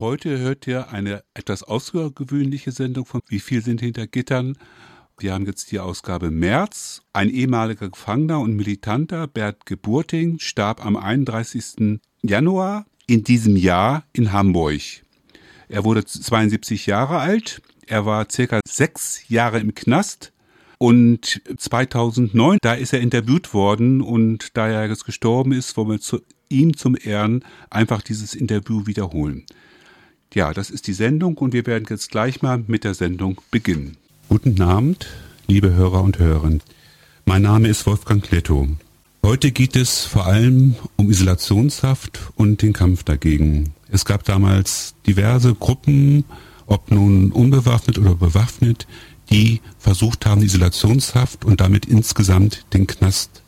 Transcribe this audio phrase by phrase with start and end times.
[0.00, 4.56] Heute hört ihr eine etwas außergewöhnliche Sendung von Wie viel sind hinter Gittern?
[5.18, 7.02] Wir haben jetzt die Ausgabe März.
[7.12, 11.98] Ein ehemaliger Gefangener und Militanter, Bert Geburting, starb am 31.
[12.22, 14.82] Januar in diesem Jahr in Hamburg.
[15.66, 17.60] Er wurde 72 Jahre alt.
[17.88, 20.32] Er war circa sechs Jahre im Knast.
[20.78, 26.00] Und 2009, da ist er interviewt worden und da er jetzt gestorben ist, wollen wir
[26.00, 29.44] zu ihm zum Ehren einfach dieses Interview wiederholen.
[30.34, 33.96] Ja, das ist die Sendung und wir werden jetzt gleich mal mit der Sendung beginnen.
[34.28, 35.06] Guten Abend,
[35.46, 36.62] liebe Hörer und Hörerinnen.
[37.24, 38.68] Mein Name ist Wolfgang Kletto.
[39.24, 43.72] Heute geht es vor allem um Isolationshaft und den Kampf dagegen.
[43.90, 46.24] Es gab damals diverse Gruppen,
[46.66, 48.86] ob nun unbewaffnet oder bewaffnet,
[49.30, 53.42] die versucht haben, Isolationshaft und damit insgesamt den Knast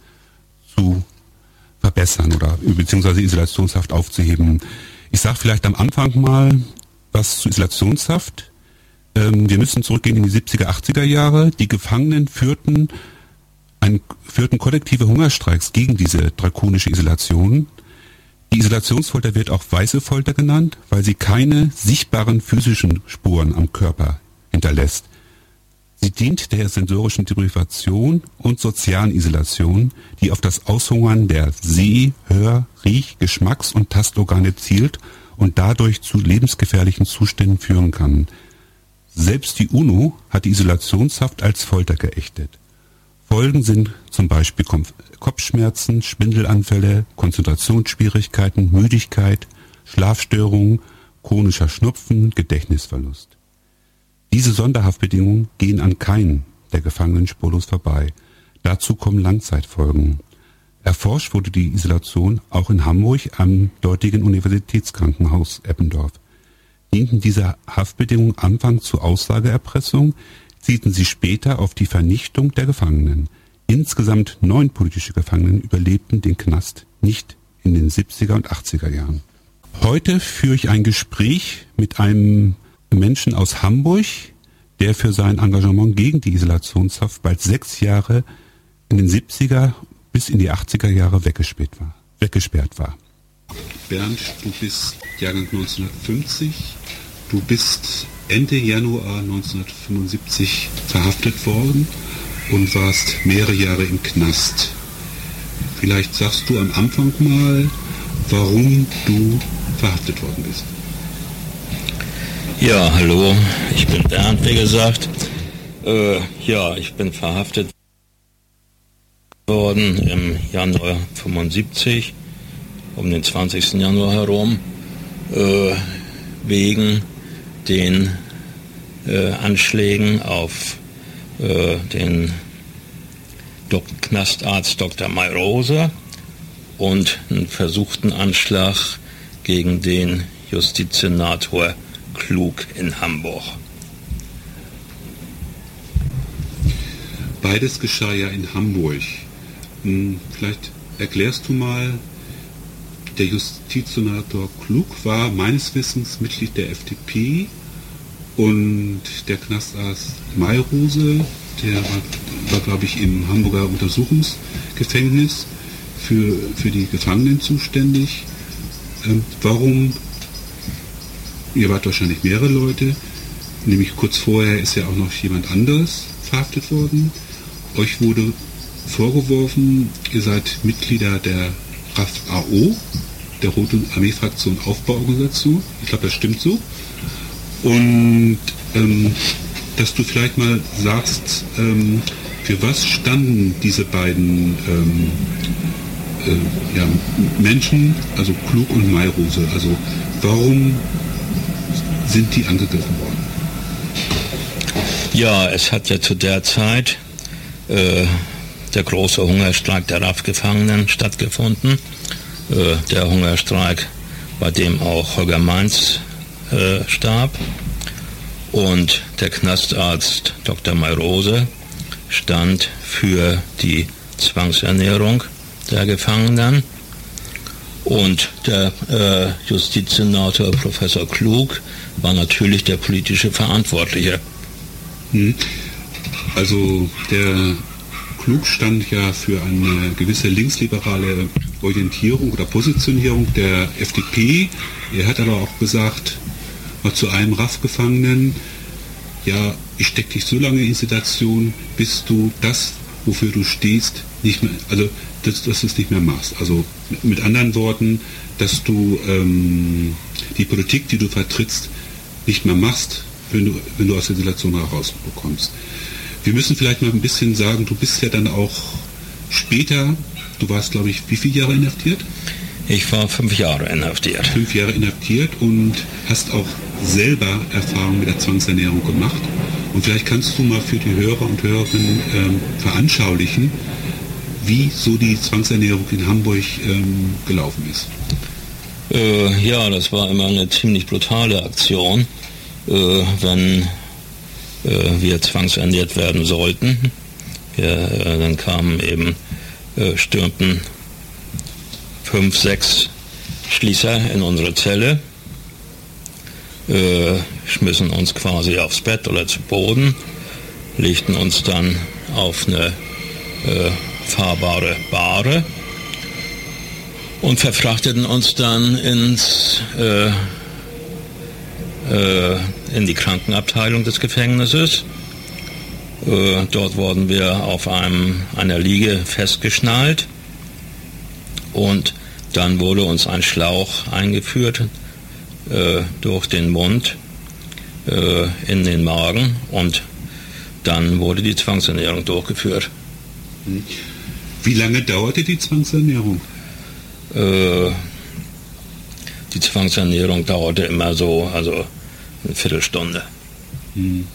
[0.74, 1.02] zu
[1.78, 4.60] verbessern oder beziehungsweise Isolationshaft aufzuheben.
[5.10, 6.60] Ich sage vielleicht am Anfang mal
[7.12, 8.52] was zu Isolationshaft.
[9.14, 11.50] Ähm, wir müssen zurückgehen in die 70er, 80er Jahre.
[11.50, 12.88] Die Gefangenen führten,
[13.80, 17.66] ein, führten kollektive Hungerstreiks gegen diese drakonische Isolation.
[18.52, 24.20] Die Isolationsfolter wird auch weiße Folter genannt, weil sie keine sichtbaren physischen Spuren am Körper
[24.50, 25.06] hinterlässt.
[26.02, 32.66] Sie dient der sensorischen Deprivation und sozialen Isolation, die auf das Aushungern der Seh-, Hör-,
[32.84, 34.98] Riech-, Geschmacks- und Tastorgane zielt
[35.40, 38.28] und dadurch zu lebensgefährlichen Zuständen führen kann.
[39.12, 42.58] Selbst die UNO hat die Isolationshaft als Folter geächtet.
[43.26, 44.66] Folgen sind zum Beispiel
[45.18, 49.48] Kopfschmerzen, Schwindelanfälle, Konzentrationsschwierigkeiten, Müdigkeit,
[49.84, 50.80] Schlafstörungen,
[51.22, 53.36] chronischer Schnupfen, Gedächtnisverlust.
[54.32, 58.12] Diese Sonderhaftbedingungen gehen an keinen der Gefangenen spurlos vorbei.
[58.62, 60.20] Dazu kommen Langzeitfolgen.
[60.82, 66.12] Erforscht wurde die Isolation auch in Hamburg am dortigen Universitätskrankenhaus Eppendorf.
[66.92, 70.14] Dienten diese Haftbedingungen Anfang zur Aussageerpressung,
[70.60, 73.28] zielten sie später auf die Vernichtung der Gefangenen.
[73.66, 79.22] Insgesamt neun politische Gefangenen überlebten den Knast nicht in den 70er und 80er Jahren.
[79.82, 82.56] Heute führe ich ein Gespräch mit einem
[82.92, 84.06] Menschen aus Hamburg,
[84.80, 88.24] der für sein Engagement gegen die Isolationshaft bald sechs Jahre
[88.88, 89.72] in den 70er
[90.20, 91.94] bis in die 80er Jahre weggesperrt war.
[92.18, 92.94] Weggesperrt war.
[93.88, 96.52] Bernd, du bist Jahrgang 1950.
[97.30, 101.88] Du bist Ende Januar 1975 verhaftet worden
[102.52, 104.72] und warst mehrere Jahre im Knast.
[105.80, 107.70] Vielleicht sagst du am Anfang mal,
[108.28, 109.40] warum du
[109.78, 110.64] verhaftet worden bist.
[112.60, 113.34] Ja, hallo,
[113.74, 115.08] ich bin Bernd, wie gesagt.
[115.86, 117.70] Äh, ja, ich bin verhaftet
[119.50, 122.14] worden im Januar 75,
[122.94, 123.72] um den 20.
[123.72, 124.60] Januar herum,
[125.34, 125.74] äh,
[126.44, 127.02] wegen
[127.66, 128.10] den
[129.08, 130.76] äh, Anschlägen auf
[131.40, 132.32] äh, den
[133.70, 135.08] Dok Knastarzt Dr.
[135.08, 135.90] Mayrose
[136.78, 138.76] und einen versuchten Anschlag
[139.42, 140.22] gegen den
[140.52, 141.74] Justizsenator
[142.14, 143.42] Klug in Hamburg.
[147.42, 149.02] Beides geschah ja in Hamburg.
[149.82, 151.94] Hm, vielleicht erklärst du mal,
[153.18, 157.46] der Justizsenator Klug war meines Wissens Mitglied der FDP
[158.36, 161.24] und der Knastarzt Mayrose,
[161.62, 162.02] der war,
[162.50, 165.46] war glaube ich, im Hamburger Untersuchungsgefängnis
[165.98, 168.24] für, für die Gefangenen zuständig.
[169.06, 169.92] Ähm, warum
[171.54, 172.94] ihr wart wahrscheinlich mehrere Leute,
[173.66, 177.10] nämlich kurz vorher ist ja auch noch jemand anderes verhaftet worden.
[177.76, 178.32] Euch wurde
[178.90, 181.48] vorgeworfen, ihr seid Mitglieder der
[181.94, 182.76] RAF-AO,
[183.42, 185.62] der Rote Armee-Fraktion Aufbauorganisation.
[185.82, 186.58] Ich glaube, das stimmt so.
[187.62, 188.38] Und
[188.74, 189.14] ähm,
[189.76, 192.02] dass du vielleicht mal sagst, ähm,
[192.44, 195.10] für was standen diese beiden ähm,
[196.26, 196.84] äh, ja,
[197.38, 199.46] Menschen, also Klug und Mayrose?
[199.54, 199.68] Also
[200.22, 200.74] warum
[202.06, 203.18] sind die angegriffen worden?
[205.12, 206.98] Ja, es hat ja zu der Zeit
[207.68, 208.04] äh,
[208.74, 211.78] der große Hungerstreik der RAF-Gefangenen stattgefunden.
[212.50, 213.88] Äh, der Hungerstreik,
[214.38, 216.00] bei dem auch Holger Mainz
[216.50, 217.30] äh, starb.
[218.52, 220.74] Und der Knastarzt Dr.
[220.74, 221.46] Mayrose
[222.08, 223.86] stand für die
[224.16, 225.22] Zwangsernährung
[225.70, 226.64] der Gefangenen.
[227.84, 231.60] Und der äh, Justizsenator Professor Klug
[231.98, 234.20] war natürlich der politische Verantwortliche.
[235.12, 235.34] Hm.
[236.34, 237.56] Also der
[238.20, 241.28] Klug stand ja für eine gewisse linksliberale
[241.62, 244.48] Orientierung oder Positionierung der FDP.
[244.96, 246.18] Er hat aber auch gesagt,
[246.82, 248.34] war zu einem RAF-Gefangenen,
[249.24, 252.72] ja, ich stecke dich so lange in Situation, bis du das,
[253.06, 254.88] wofür du stehst, nicht mehr, also
[255.22, 256.34] dass, dass du es nicht mehr machst.
[256.40, 258.00] Also mit, mit anderen Worten,
[258.38, 259.94] dass du ähm,
[260.38, 261.68] die Politik, die du vertrittst,
[262.26, 265.52] nicht mehr machst, wenn du, wenn du aus der Situation herausbekommst.
[266.24, 268.50] Wir müssen vielleicht mal ein bisschen sagen, du bist ja dann auch
[269.30, 269.96] später,
[270.38, 272.00] du warst, glaube ich, wie viele Jahre inhaftiert?
[272.68, 274.26] Ich war fünf Jahre inhaftiert.
[274.28, 275.74] Fünf Jahre inhaftiert und
[276.08, 276.46] hast auch
[276.84, 279.20] selber Erfahrungen mit der Zwangsernährung gemacht.
[279.74, 283.50] Und vielleicht kannst du mal für die Hörer und Hörerinnen ähm, veranschaulichen,
[284.46, 287.88] wie so die Zwangsernährung in Hamburg ähm, gelaufen ist.
[288.92, 292.06] Äh, ja, das war immer eine ziemlich brutale Aktion,
[292.66, 293.66] äh, wenn
[294.62, 296.92] wir zwangsernährt werden sollten.
[297.56, 299.16] Wir, äh, dann kamen eben,
[299.76, 300.60] äh, stürmten
[302.04, 302.88] fünf, sechs
[303.48, 305.00] Schließer in unsere Zelle,
[306.68, 307.14] äh,
[307.46, 309.94] schmissen uns quasi aufs Bett oder zu Boden,
[310.78, 311.76] legten uns dann
[312.14, 312.72] auf eine
[314.06, 315.44] fahrbare Bahre
[317.22, 320.08] und verfrachteten uns dann ins, äh,
[321.94, 322.38] äh,
[322.74, 324.84] in die Krankenabteilung des Gefängnisses.
[326.06, 330.06] Äh, dort wurden wir auf einem, einer Liege festgeschnallt
[331.52, 331.94] und
[332.32, 334.62] dann wurde uns ein Schlauch eingeführt
[335.50, 336.96] äh, durch den Mund
[337.86, 339.82] äh, in den Magen und
[340.64, 342.70] dann wurde die Zwangsernährung durchgeführt.
[344.42, 346.20] Wie lange dauerte die Zwangsernährung?
[347.14, 347.70] Äh,
[349.34, 351.64] die Zwangsernährung dauerte immer so, also
[352.24, 353.02] eine Viertelstunde.
[353.74, 354.06] Hm.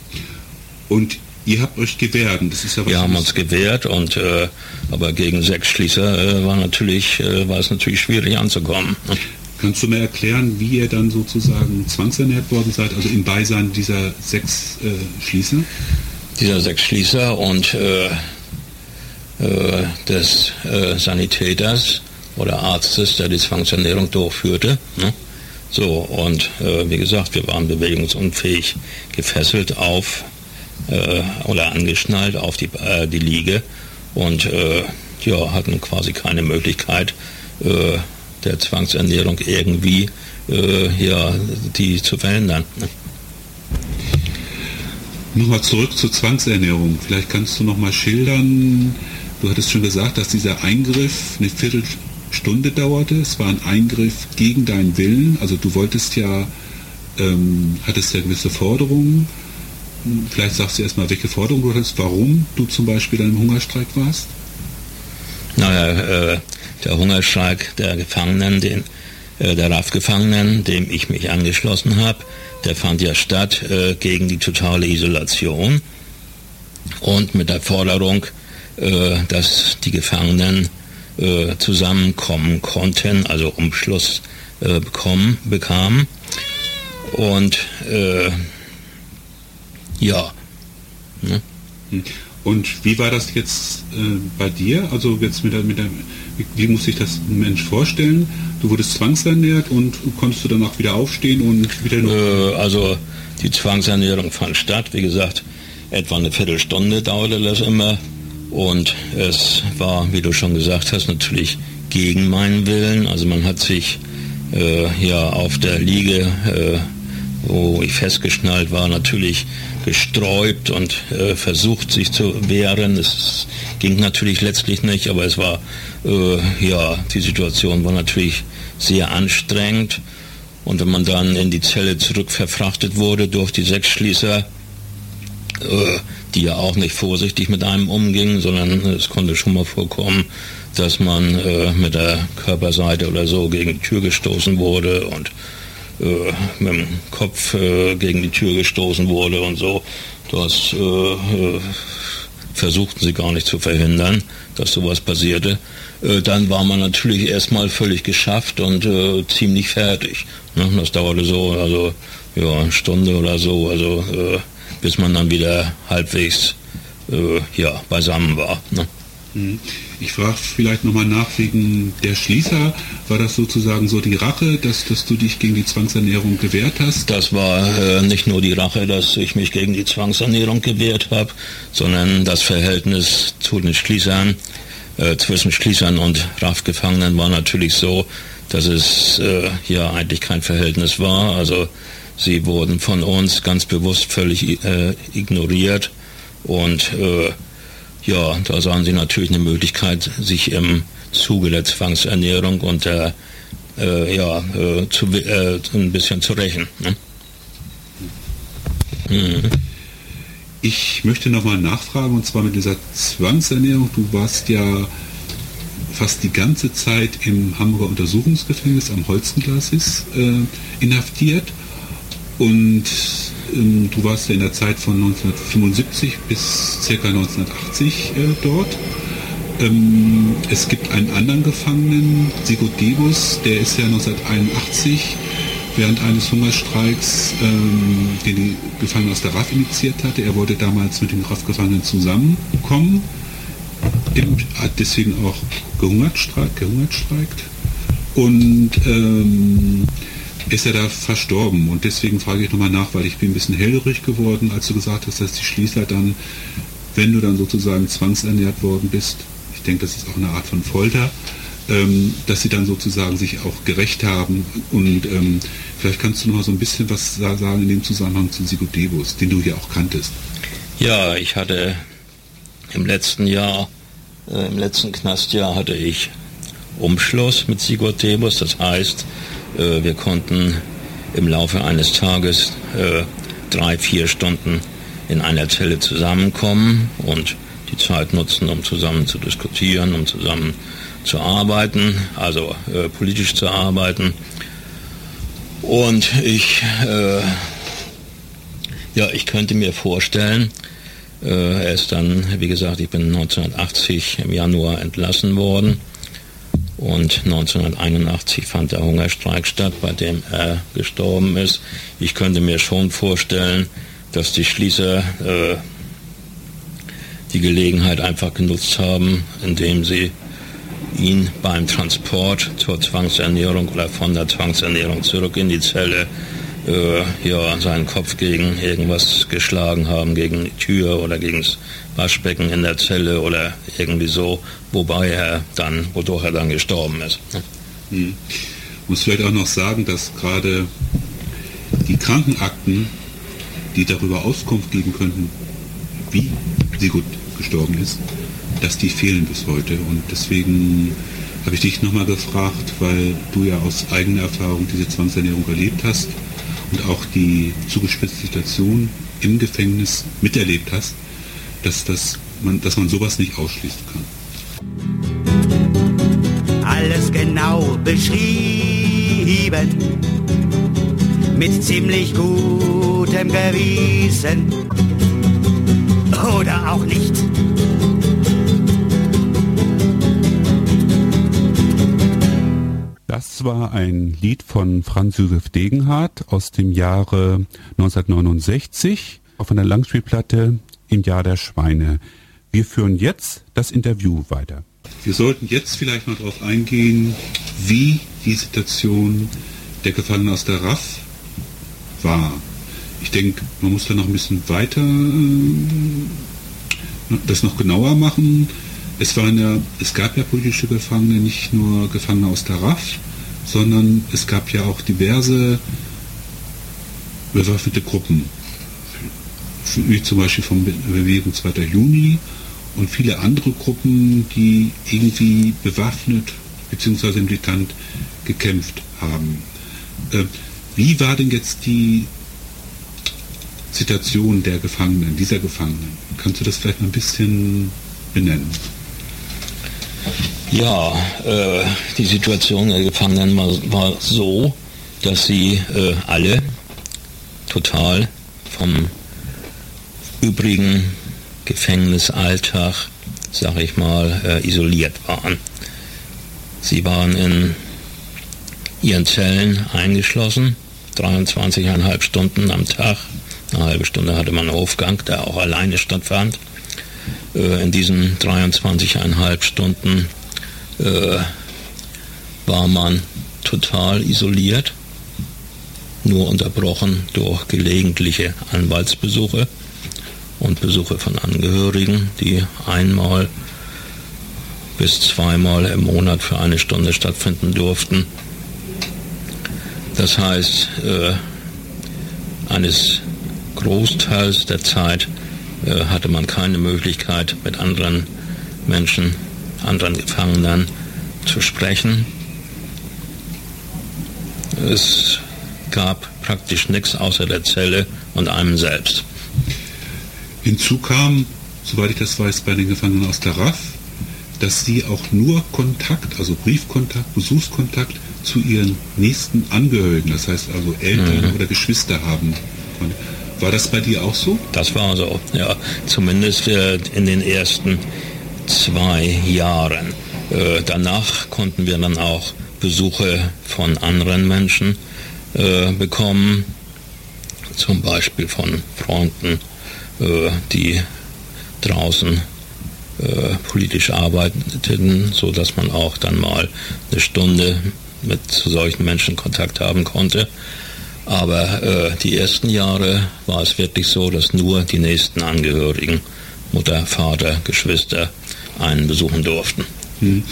[0.90, 2.42] Und ihr habt euch gewehrt?
[2.50, 4.48] Das ist ja Wir haben uns gewehrt, und, äh,
[4.92, 8.96] aber gegen sechs Schließer äh, war, natürlich, äh, war es natürlich schwierig anzukommen.
[9.60, 14.14] Kannst du mir erklären, wie ihr dann sozusagen zwangsernährt worden seid, also im Beisein dieser
[14.20, 15.58] sechs äh, Schließer?
[16.40, 18.10] Dieser sechs Schließer und äh,
[20.08, 20.54] des
[20.98, 22.02] Sanitäters
[22.38, 24.78] oder Arztes, der die Zwangsernährung durchführte.
[24.96, 25.14] Ne?
[25.70, 28.76] So, und äh, wie gesagt, wir waren bewegungsunfähig
[29.16, 30.24] gefesselt auf
[30.88, 33.62] äh, oder angeschnallt auf die, äh, die Liege
[34.14, 34.84] und äh,
[35.24, 37.14] ja, hatten quasi keine Möglichkeit
[37.62, 37.98] äh,
[38.44, 40.10] der Zwangsernährung irgendwie
[40.50, 41.34] äh, ja,
[41.76, 42.64] die zu verhindern.
[45.34, 46.98] Nochmal zurück zur Zwangsernährung.
[47.06, 48.96] Vielleicht kannst du noch mal schildern,
[49.42, 51.84] du hattest schon gesagt, dass dieser Eingriff eine Viertel,
[52.36, 53.16] Stunde dauerte.
[53.16, 55.38] Es war ein Eingriff gegen deinen Willen.
[55.42, 56.48] Also du wolltest ja,
[57.18, 59.28] ähm, hattest ja gewisse Forderungen.
[60.30, 63.88] Vielleicht sagst du erstmal, welche Forderungen du hattest, warum du zum Beispiel dann im Hungerstreik
[63.96, 64.28] warst?
[65.56, 66.40] Naja, äh,
[66.84, 68.84] der Hungerstreik der Gefangenen, den,
[69.40, 72.20] äh, der RAF-Gefangenen, dem ich mich angeschlossen habe,
[72.66, 75.82] der fand ja statt äh, gegen die totale Isolation
[77.00, 78.26] und mit der Forderung,
[78.78, 80.70] äh, dass die Gefangenen
[81.18, 84.22] äh, zusammenkommen konnten, also Umschluss
[84.62, 86.08] äh, bekommen, bekamen.
[87.14, 87.58] Und
[87.90, 88.30] äh,
[90.00, 90.34] ja.
[91.22, 91.42] Ne?
[92.44, 94.88] Und wie war das jetzt äh, bei dir?
[94.92, 95.86] Also jetzt mit der, mit der,
[96.38, 98.28] wie, wie muss sich das ein Mensch vorstellen?
[98.62, 102.12] Du wurdest zwangsernährt und konntest du danach wieder aufstehen und wieder noch?
[102.12, 102.98] Äh, also
[103.42, 105.44] die Zwangsernährung fand statt, wie gesagt,
[105.90, 107.98] etwa eine Viertelstunde dauerte das immer.
[108.56, 111.58] Und es war, wie du schon gesagt hast, natürlich
[111.90, 113.06] gegen meinen Willen.
[113.06, 114.00] Also man hat sich
[114.54, 116.80] äh, ja auf der Liege, äh,
[117.50, 119.46] wo ich festgeschnallt war, natürlich
[119.84, 122.96] gesträubt und äh, versucht, sich zu wehren.
[122.96, 123.48] Es
[123.80, 125.60] ging natürlich letztlich nicht, aber es war,
[126.06, 128.46] äh, ja, die Situation war natürlich
[128.80, 130.00] sehr anstrengend.
[130.64, 134.46] Und wenn man dann in die Zelle zurück verfrachtet wurde durch die Sechsschließer,
[135.60, 136.00] äh,
[136.36, 140.26] die ja auch nicht vorsichtig mit einem umgingen, sondern es konnte schon mal vorkommen,
[140.76, 145.32] dass man äh, mit der Körperseite oder so gegen die Tür gestoßen wurde und
[146.02, 149.82] äh, mit dem Kopf äh, gegen die Tür gestoßen wurde und so.
[150.32, 151.60] Das äh, äh,
[152.54, 154.22] versuchten sie gar nicht zu verhindern,
[154.56, 155.58] dass sowas passierte.
[156.02, 158.88] Äh, dann war man natürlich erstmal völlig geschafft und
[159.30, 160.26] ziemlich fertig.
[160.56, 160.70] Ne?
[160.78, 161.94] Das dauerte so, also
[162.36, 163.70] ja, eine Stunde oder so.
[163.70, 164.04] Also
[164.86, 166.54] bis man dann wieder halbwegs
[167.12, 168.62] äh, ja, beisammen war.
[168.70, 168.86] Ne?
[169.34, 169.60] Mhm.
[170.00, 172.72] Ich frage vielleicht nochmal nach wegen der Schließer.
[173.08, 177.10] War das sozusagen so die Rache, dass, dass du dich gegen die Zwangsernährung gewehrt hast?
[177.10, 181.32] Das war äh, nicht nur die Rache, dass ich mich gegen die Zwangsernährung gewehrt habe,
[181.72, 184.36] sondern das Verhältnis zu den Schließern,
[184.98, 188.06] äh, zwischen Schließern und RAF-Gefangenen war natürlich so,
[188.50, 191.38] dass es äh, ja eigentlich kein Verhältnis war.
[191.38, 191.68] Also
[192.18, 195.92] Sie wurden von uns ganz bewusst völlig äh, ignoriert
[196.44, 197.32] und äh,
[198.04, 203.14] ja, da sahen sie natürlich eine Möglichkeit, sich im Zuge der Zwangsernährung und der
[203.78, 206.68] äh, ja, äh, zu, äh, ein bisschen zu rächen.
[206.80, 206.96] Ne?
[209.10, 209.50] Mhm.
[210.62, 213.90] Ich möchte nochmal nachfragen, und zwar mit dieser Zwangsernährung.
[213.96, 214.88] Du warst ja
[215.94, 221.52] fast die ganze Zeit im Hamburger Untersuchungsgefängnis am Holzenglasis äh, inhaftiert.
[222.38, 222.84] Und
[223.54, 227.08] ähm, du warst ja in der Zeit von 1975 bis ca.
[227.08, 228.78] 1980 äh, dort.
[229.60, 235.16] Ähm, es gibt einen anderen Gefangenen, Sigurd Debus, der ist ja 1981
[235.78, 240.22] während eines Hungerstreiks, ähm, den die Gefangenen aus der RAF initiiert hatte.
[240.24, 243.02] Er wollte damals mit den RAF-Gefangenen zusammenkommen,
[244.14, 245.36] Im, hat deswegen auch
[245.80, 247.44] gehungert, streik, gehungert streikt
[248.16, 249.86] und ähm,
[250.50, 251.70] ist er da verstorben.
[251.70, 254.74] Und deswegen frage ich nochmal nach, weil ich bin ein bisschen hellhörig geworden, als du
[254.74, 256.16] gesagt hast, dass die Schließer dann,
[256.96, 259.18] wenn du dann sozusagen zwangsernährt worden bist,
[259.56, 261.10] ich denke, das ist auch eine Art von Folter,
[261.70, 264.46] ähm, dass sie dann sozusagen sich auch gerecht haben.
[264.72, 265.40] Und ähm,
[265.80, 269.18] vielleicht kannst du noch mal so ein bisschen was sagen in dem Zusammenhang zu Sigodebus,
[269.18, 270.12] den du hier auch kanntest.
[270.80, 271.76] Ja, ich hatte
[272.74, 273.70] im letzten Jahr,
[274.30, 276.12] äh, im letzten Knastjahr hatte ich
[276.80, 278.40] Umschluss mit Sigurd Debus.
[278.40, 279.06] Das heißt,
[279.58, 280.56] wir konnten
[281.16, 283.04] im Laufe eines Tages äh,
[283.50, 284.60] drei, vier Stunden
[285.08, 287.36] in einer Zelle zusammenkommen und
[287.72, 290.54] die Zeit nutzen, um zusammen zu diskutieren, um zusammen
[291.04, 294.14] zu arbeiten, also äh, politisch zu arbeiten.
[295.62, 297.22] Und ich, äh,
[298.96, 300.52] ja, ich könnte mir vorstellen,
[301.24, 305.80] äh, er ist dann, wie gesagt, ich bin 1980 im Januar entlassen worden
[306.78, 311.62] und 1981 fand der Hungerstreik statt, bei dem er gestorben ist.
[312.00, 313.68] Ich könnte mir schon vorstellen,
[314.12, 315.56] dass die Schließer äh,
[317.34, 320.12] die Gelegenheit einfach genutzt haben, indem sie
[320.98, 326.08] ihn beim Transport zur Zwangsernährung oder von der Zwangsernährung zurück in die Zelle
[326.68, 331.58] äh, ja, seinen Kopf gegen irgendwas geschlagen haben, gegen die Tür oder gegen das
[331.96, 337.20] Waschbecken in der Zelle oder irgendwie so, wobei er dann, wodurch er dann gestorben ist.
[337.90, 338.14] Hm.
[338.28, 340.68] Ich muss vielleicht auch noch sagen, dass gerade
[341.88, 342.88] die Krankenakten,
[343.76, 345.30] die darüber Auskunft geben könnten,
[346.12, 346.32] wie
[346.80, 347.06] Sigurd
[347.38, 348.00] gestorben ist,
[348.62, 349.74] dass die fehlen bis heute.
[349.74, 350.96] Und deswegen
[351.46, 356.10] habe ich dich nochmal gefragt, weil du ja aus eigener Erfahrung diese Zwangsernährung erlebt hast
[356.72, 358.90] und auch die zugespitzte Situation
[359.22, 360.96] im Gefängnis miterlebt hast,
[361.64, 364.04] dass, das man, dass man sowas nicht ausschließen kann.
[366.64, 369.70] Alles genau beschrieben,
[371.38, 374.54] mit ziemlich gutem Gewissen
[376.40, 377.14] oder auch nicht.
[383.08, 387.46] Das war ein Lied von Franz Josef Degenhardt aus dem Jahre
[387.78, 392.00] 1969 auf einer Langspielplatte im Jahr der Schweine.
[392.52, 394.64] Wir führen jetzt das Interview weiter.
[395.04, 397.16] Wir sollten jetzt vielleicht mal darauf eingehen,
[397.66, 399.30] wie die Situation
[399.84, 401.00] der Gefangenen aus der RAF
[402.02, 402.32] war.
[403.02, 406.06] Ich denke, man muss da noch ein bisschen weiter äh,
[407.28, 408.48] das noch genauer machen.
[408.98, 412.98] Es, waren ja, es gab ja politische Gefangene, nicht nur Gefangene aus der RAF,
[413.46, 415.60] sondern es gab ja auch diverse
[417.34, 418.24] bewaffnete Gruppen,
[419.76, 421.62] wie zum Beispiel von Bewegung 2.
[421.64, 422.18] Juni
[422.76, 426.34] und viele andere Gruppen, die irgendwie bewaffnet
[426.72, 427.22] bzw.
[427.22, 427.74] militant
[428.26, 429.42] gekämpft haben.
[430.12, 430.26] Äh,
[430.76, 432.06] wie war denn jetzt die
[433.72, 435.98] Situation der Gefangenen, dieser Gefangenen?
[436.18, 437.72] Kannst du das vielleicht mal ein bisschen
[438.14, 438.50] benennen?
[440.52, 440.94] Ja,
[441.26, 441.66] äh,
[441.98, 444.54] die Situation der Gefangenen war, war so,
[445.02, 446.42] dass sie äh, alle
[447.48, 448.08] total
[448.58, 448.88] vom
[450.26, 450.84] übrigen
[451.46, 452.88] Gefängnisalltag,
[453.32, 455.38] sag ich mal, äh, isoliert waren.
[456.62, 457.56] Sie waren in
[458.82, 460.56] ihren Zellen eingeschlossen,
[460.98, 462.98] 23,5 Stunden am Tag.
[463.54, 466.40] Eine halbe Stunde hatte man Aufgang, der auch alleine stattfand.
[467.36, 470.08] Äh, in diesen 23,5 Stunden
[470.80, 471.18] äh,
[472.48, 473.04] war man
[473.44, 474.74] total isoliert,
[476.04, 479.48] nur unterbrochen durch gelegentliche Anwaltsbesuche
[480.46, 483.28] und Besuche von Angehörigen, die einmal
[484.78, 488.06] bis zweimal im Monat für eine Stunde stattfinden durften.
[489.96, 491.14] Das heißt, äh,
[492.54, 493.02] eines
[493.56, 495.08] Großteils der Zeit
[495.66, 498.06] äh, hatte man keine Möglichkeit, mit anderen
[498.68, 499.16] Menschen,
[499.66, 500.68] anderen Gefangenen
[501.26, 502.06] zu sprechen.
[504.70, 505.20] Es
[505.72, 509.06] gab praktisch nichts außer der Zelle und einem selbst.
[510.46, 511.26] Hinzu kam,
[511.64, 513.58] soweit ich das weiß, bei den Gefangenen aus der RAF,
[514.40, 520.76] dass sie auch nur Kontakt, also Briefkontakt, Besuchskontakt zu ihren nächsten Angehörigen, das heißt also
[520.82, 521.36] Eltern mhm.
[521.36, 522.36] oder Geschwister haben.
[523.40, 524.38] War das bei dir auch so?
[524.52, 525.56] Das war so, ja.
[525.88, 527.80] Zumindest äh, in den ersten
[528.46, 529.96] zwei Jahren.
[530.30, 534.78] Äh, danach konnten wir dann auch Besuche von anderen Menschen
[535.34, 536.46] äh, bekommen,
[537.56, 539.40] zum Beispiel von Freunden,
[540.00, 540.82] die
[541.62, 542.22] draußen
[542.98, 546.48] äh, politisch arbeiteten, so dass man auch dann mal
[546.92, 547.62] eine Stunde
[548.04, 550.30] mit solchen Menschen Kontakt haben konnte.
[551.06, 556.02] Aber äh, die ersten Jahre war es wirklich so, dass nur die nächsten Angehörigen,
[556.52, 558.10] Mutter, Vater, Geschwister,
[558.60, 559.66] einen besuchen durften.
[560.00, 560.24] Hm.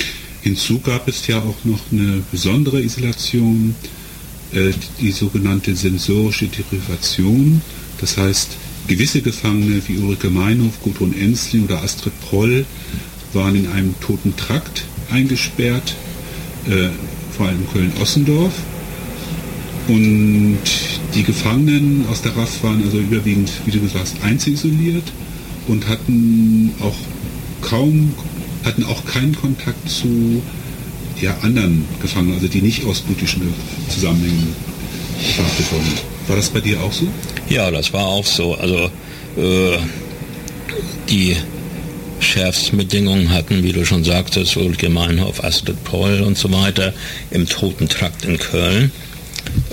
[0.42, 3.76] Hinzu gab es ja auch noch eine besondere Isolation,
[4.54, 7.62] äh, die sogenannte sensorische Derivation.
[8.00, 8.52] Das heißt,
[8.88, 12.66] gewisse Gefangene wie Ulrike Meinhof, Gudrun Ensling oder Astrid Proll
[13.34, 15.96] waren in einem toten Trakt eingesperrt,
[16.68, 16.90] äh,
[17.36, 18.54] vor allem Köln-Ossendorf.
[19.88, 20.60] Und
[21.14, 25.12] die Gefangenen aus der RAF waren also überwiegend, wie du gesagt hast, einzelisoliert
[25.68, 26.96] und hatten auch
[27.62, 28.14] kaum,
[28.64, 30.42] hatten auch keinen Kontakt zu
[31.22, 33.42] ja, anderen Gefangenen, also die nicht aus politischen
[33.90, 34.48] Zusammenhängen
[35.36, 36.13] verhaftet wurden.
[36.28, 37.08] War das bei dir auch so?
[37.50, 38.56] Ja, das war auch so.
[38.56, 38.90] Also
[39.38, 39.78] äh,
[41.10, 41.36] die
[42.20, 46.94] schärfsten Bedingungen hatten, wie du schon sagtest, Ulrike Meinhof, Astrid Paul und so weiter
[47.32, 48.92] im Toten Trakt in Köln.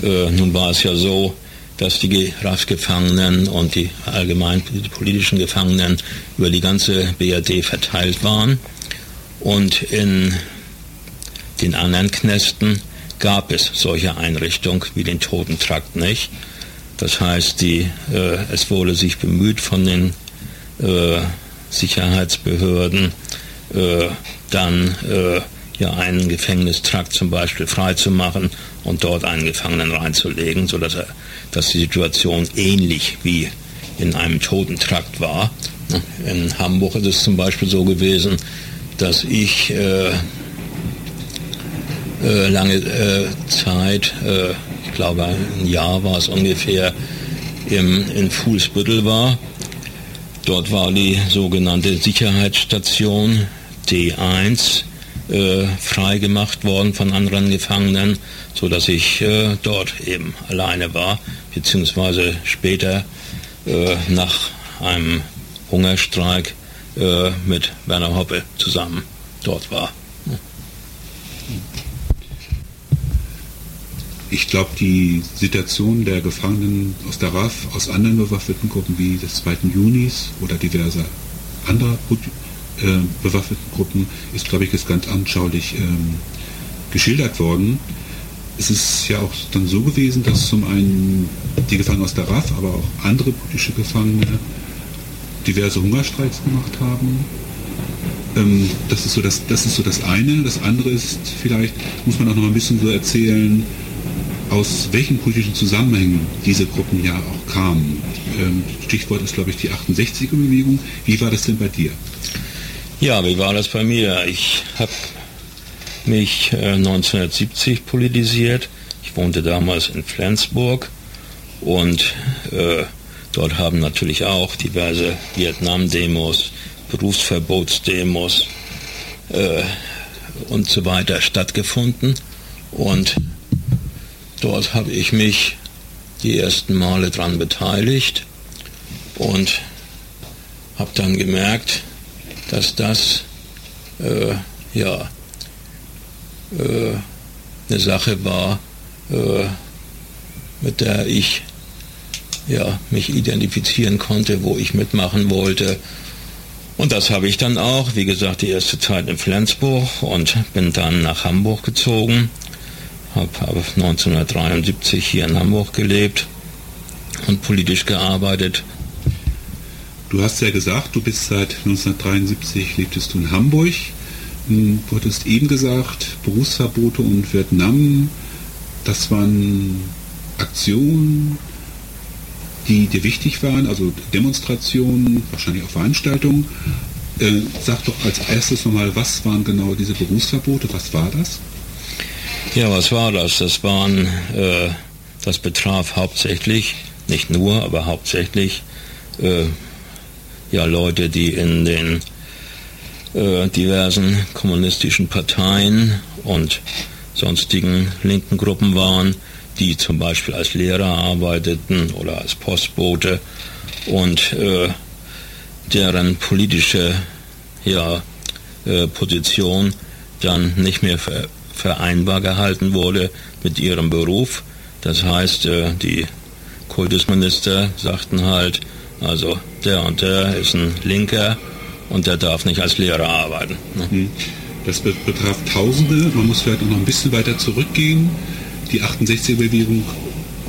[0.03, 1.33] Äh, nun war es ja so,
[1.77, 5.97] dass die RAF-Gefangenen und die allgemein politischen Gefangenen
[6.37, 8.59] über die ganze BRD verteilt waren.
[9.39, 10.35] Und in
[11.61, 12.81] den anderen Knästen
[13.21, 16.29] gab es solche Einrichtungen wie den Totentrakt nicht.
[16.97, 20.13] Das heißt, die, äh, es wurde sich bemüht von den
[20.83, 21.21] äh,
[21.69, 23.13] Sicherheitsbehörden,
[23.73, 24.07] äh,
[24.49, 25.41] dann äh,
[25.79, 28.49] ja einen Gefängnistrakt zum Beispiel freizumachen
[28.83, 31.07] und dort einen Gefangenen reinzulegen, sodass er,
[31.51, 33.47] dass die Situation ähnlich wie
[33.97, 35.51] in einem Totentrakt war.
[36.25, 38.37] In Hamburg ist es zum Beispiel so gewesen,
[38.97, 39.73] dass ich
[42.23, 44.51] äh, lange äh, Zeit, äh,
[44.85, 46.93] ich glaube ein Jahr war es ungefähr,
[47.69, 49.37] im, in Fuhlsbüttel war.
[50.45, 53.47] Dort war die sogenannte Sicherheitsstation
[53.87, 54.83] D1
[55.29, 58.17] äh, freigemacht worden von anderen Gefangenen,
[58.53, 61.19] sodass ich äh, dort eben alleine war,
[61.53, 63.03] beziehungsweise später
[64.07, 65.21] nach einem
[65.69, 66.55] Hungerstreik
[67.45, 69.03] mit Werner Hoppe zusammen
[69.43, 69.91] dort war.
[74.33, 79.35] Ich glaube, die Situation der Gefangenen aus der RAF, aus anderen bewaffneten Gruppen wie des
[79.35, 79.57] 2.
[79.75, 81.03] Junis oder diverser
[81.67, 81.97] anderer
[82.81, 82.85] äh,
[83.21, 86.15] bewaffneten Gruppen ist, glaube ich, jetzt ganz anschaulich ähm,
[86.91, 87.77] geschildert worden.
[88.57, 91.29] Es ist ja auch dann so gewesen, dass zum einen
[91.69, 94.39] die Gefangenen aus der RAF, aber auch andere politische Gefangene
[95.45, 97.25] diverse Hungerstreiks gemacht haben.
[98.37, 100.41] Ähm, das, ist so das, das ist so das eine.
[100.43, 101.73] Das andere ist vielleicht,
[102.05, 103.65] muss man auch noch ein bisschen so erzählen,
[104.51, 108.03] aus welchen politischen Zusammenhängen diese Gruppen ja auch kamen.
[108.37, 110.77] Ähm, Stichwort ist, glaube ich, die 68er-Bewegung.
[111.05, 111.91] Wie war das denn bei dir?
[112.99, 114.25] Ja, wie war das bei mir?
[114.27, 114.91] Ich habe
[116.05, 118.67] mich äh, 1970 politisiert.
[119.03, 120.89] Ich wohnte damals in Flensburg
[121.61, 122.13] und
[122.51, 122.83] äh,
[123.31, 126.51] dort haben natürlich auch diverse Vietnam-Demos,
[126.91, 128.47] Berufsverbotsdemos
[129.29, 129.63] äh,
[130.49, 132.15] und so weiter stattgefunden.
[132.71, 133.15] Und
[134.41, 135.57] dort habe ich mich
[136.23, 138.25] die ersten Male daran beteiligt
[139.15, 139.61] und
[140.77, 141.81] habe dann gemerkt,
[142.49, 143.23] dass das
[143.99, 144.35] äh,
[144.73, 145.09] ja
[146.57, 146.93] äh,
[147.69, 148.59] eine Sache war,
[149.09, 149.45] äh,
[150.61, 151.43] mit der ich
[152.47, 155.79] ja, mich identifizieren konnte, wo ich mitmachen wollte.
[156.77, 160.73] Und das habe ich dann auch, wie gesagt, die erste Zeit in Flensburg und bin
[160.73, 162.29] dann nach Hamburg gezogen,
[163.15, 166.27] habe hab 1973 hier in Hamburg gelebt
[167.27, 168.63] und politisch gearbeitet
[170.11, 173.73] Du hast ja gesagt, du bist seit 1973, lebtest du in Hamburg.
[174.49, 178.09] Hm, du hattest eben gesagt, Berufsverbote und Vietnam,
[178.83, 179.79] das waren
[180.37, 181.37] Aktionen.
[182.67, 186.45] die dir wichtig waren, also Demonstrationen, wahrscheinlich auch Veranstaltungen.
[187.19, 191.39] Äh, sag doch als erstes nochmal, was waren genau diese Berufsverbote, was war das?
[192.55, 193.37] Ja, was war das?
[193.37, 194.69] Das waren, äh,
[195.23, 196.75] das betraf hauptsächlich,
[197.07, 198.63] nicht nur, aber hauptsächlich
[199.21, 199.45] äh,
[200.51, 202.01] ja, Leute, die in den
[203.13, 206.61] äh, diversen kommunistischen Parteien und
[207.13, 209.15] sonstigen linken Gruppen waren,
[209.59, 213.19] die zum Beispiel als Lehrer arbeiteten oder als Postbote
[213.85, 214.69] und äh,
[215.73, 216.95] deren politische
[217.63, 218.01] ja,
[218.65, 219.73] äh, Position
[220.21, 221.27] dann nicht mehr ver
[221.61, 223.11] vereinbar gehalten wurde
[223.43, 224.43] mit ihrem Beruf.
[224.81, 226.05] Das heißt, äh, die
[226.67, 228.61] Kultusminister sagten halt,
[228.99, 231.37] also der und der ist ein Linker
[231.89, 233.57] und der darf nicht als Lehrer arbeiten.
[233.75, 233.87] Ne?
[233.89, 234.09] Mhm.
[234.65, 236.11] Das betraf Tausende.
[236.13, 238.09] Man muss vielleicht noch ein bisschen weiter zurückgehen.
[238.71, 239.83] Die 68er-Bewegung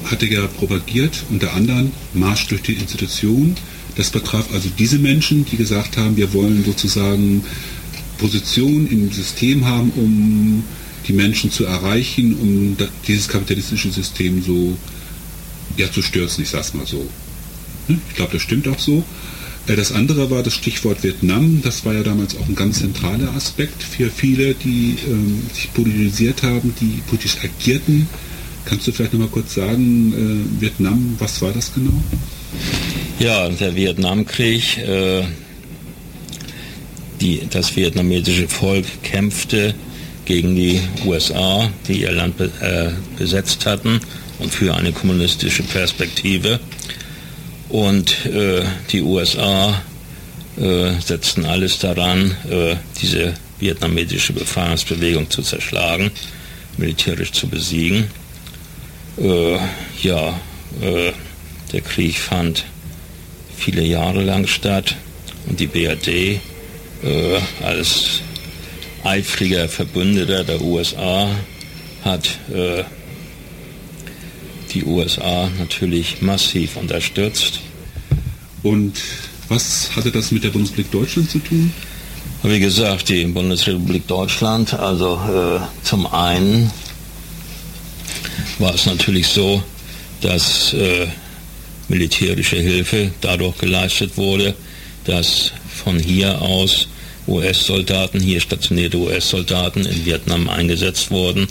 [0.05, 3.57] hatte ja propagiert, unter anderem Marsch durch die Institution.
[3.97, 7.45] Das betraf also diese Menschen, die gesagt haben, wir wollen sozusagen
[8.19, 10.65] Position im System haben, um
[11.07, 14.77] die Menschen zu erreichen, um dieses kapitalistische System so
[15.77, 17.07] ja, zu stürzen, ich sag's mal so.
[17.89, 18.01] Hm?
[18.09, 19.05] Ich glaube, das stimmt auch so.
[19.67, 21.61] Äh, das andere war das Stichwort Vietnam.
[21.63, 26.43] Das war ja damals auch ein ganz zentraler Aspekt für viele, die ähm, sich politisiert
[26.43, 28.09] haben, die politisch agierten.
[28.65, 32.03] Kannst du vielleicht noch mal kurz sagen, äh, Vietnam, was war das genau?
[33.19, 35.25] Ja, der Vietnamkrieg, äh,
[37.21, 39.75] die, das vietnamesische Volk kämpfte
[40.25, 44.01] gegen die USA, die ihr Land äh, besetzt hatten
[44.39, 46.61] und für eine kommunistische Perspektive.
[47.69, 49.83] Und äh, die USA
[50.61, 56.11] äh, setzten alles daran, äh, diese vietnamesische Befreiungsbewegung zu zerschlagen,
[56.77, 58.09] militärisch zu besiegen.
[59.19, 59.59] Äh,
[60.03, 60.41] ja,
[60.81, 62.65] der Krieg fand
[63.55, 64.97] viele Jahre lang statt
[65.47, 66.41] und die BRD
[67.63, 68.23] als
[69.05, 71.29] eifriger Verbündeter der USA
[72.05, 72.39] hat
[74.75, 77.61] die USA natürlich massiv unterstützt.
[78.63, 78.95] Und
[79.49, 81.73] was hatte das mit der Bundesrepublik Deutschland zu tun?
[82.43, 86.71] Wie gesagt, die Bundesrepublik Deutschland, also äh, zum einen
[88.59, 89.63] war es natürlich so,
[90.21, 91.07] dass äh,
[91.89, 94.55] militärische Hilfe dadurch geleistet wurde,
[95.05, 95.53] dass
[95.85, 96.89] von hier aus
[97.27, 101.47] US-Soldaten, hier stationierte US-Soldaten in Vietnam eingesetzt wurden,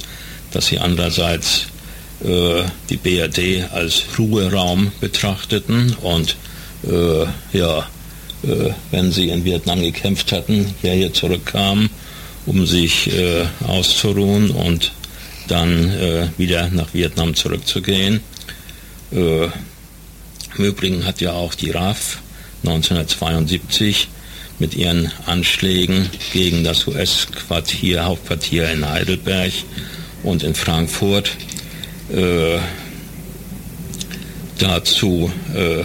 [0.52, 1.68] dass sie andererseits
[2.24, 6.36] äh, die BRD als Ruheraum betrachteten und
[6.84, 7.26] äh,
[7.58, 7.88] ja,
[8.44, 11.90] äh, wenn sie in Vietnam gekämpft hatten, hierher zurückkamen,
[12.46, 14.92] um sich äh, auszuruhen und
[15.48, 18.22] dann äh, wieder nach Vietnam zurückzugehen.
[19.12, 22.20] Äh, Im Übrigen hat ja auch die RAF
[22.64, 24.08] 1972
[24.62, 29.52] mit ihren Anschlägen gegen das US-Quartier, Hauptquartier in Heidelberg
[30.22, 31.32] und in Frankfurt
[32.14, 32.60] äh,
[34.60, 35.84] dazu äh,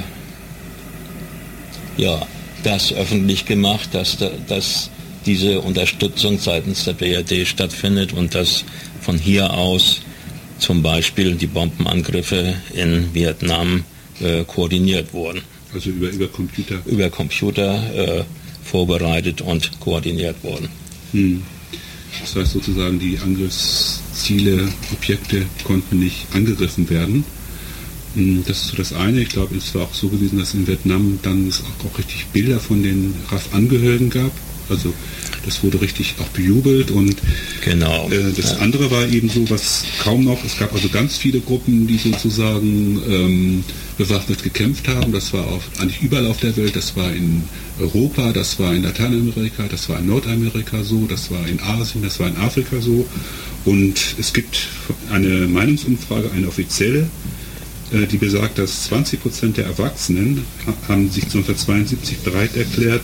[1.96, 2.26] ja,
[2.62, 4.90] das öffentlich gemacht, dass, dass
[5.24, 8.64] diese Unterstützung seitens der BRD stattfindet und dass
[9.00, 10.02] von hier aus
[10.58, 13.84] zum Beispiel die Bombenangriffe in Vietnam
[14.20, 15.40] äh, koordiniert wurden.
[15.72, 16.82] Also über, über Computer?
[16.84, 18.24] Über Computer äh,
[18.66, 20.68] vorbereitet und koordiniert wurden.
[21.12, 21.42] Hm.
[22.20, 27.24] Das heißt sozusagen, die Angriffsziele, Objekte konnten nicht angegriffen werden.
[28.14, 29.20] Hm, das ist so das eine.
[29.20, 32.26] Ich glaube, es war auch so gewesen, dass in Vietnam dann es auch, auch richtig
[32.32, 34.32] Bilder von den RAF-Angehörigen gab.
[34.68, 34.92] Also
[35.46, 37.16] das wurde richtig auch bejubelt und
[37.64, 38.10] genau.
[38.10, 38.58] Äh, das ja.
[38.58, 43.00] andere war eben so, was kaum noch, es gab also ganz viele Gruppen, die sozusagen
[43.08, 43.64] ähm,
[43.96, 45.12] bewaffnet gekämpft haben.
[45.12, 47.44] Das war auf, eigentlich überall auf der Welt, das war in
[47.78, 52.20] Europa, das war in Lateinamerika, das war in Nordamerika so, das war in Asien, das
[52.20, 53.06] war in Afrika so.
[53.64, 54.68] Und es gibt
[55.10, 57.08] eine Meinungsumfrage, eine offizielle,
[57.92, 60.44] äh, die besagt, dass 20 Prozent der Erwachsenen
[60.88, 63.02] haben sich 1972 bereit erklärt,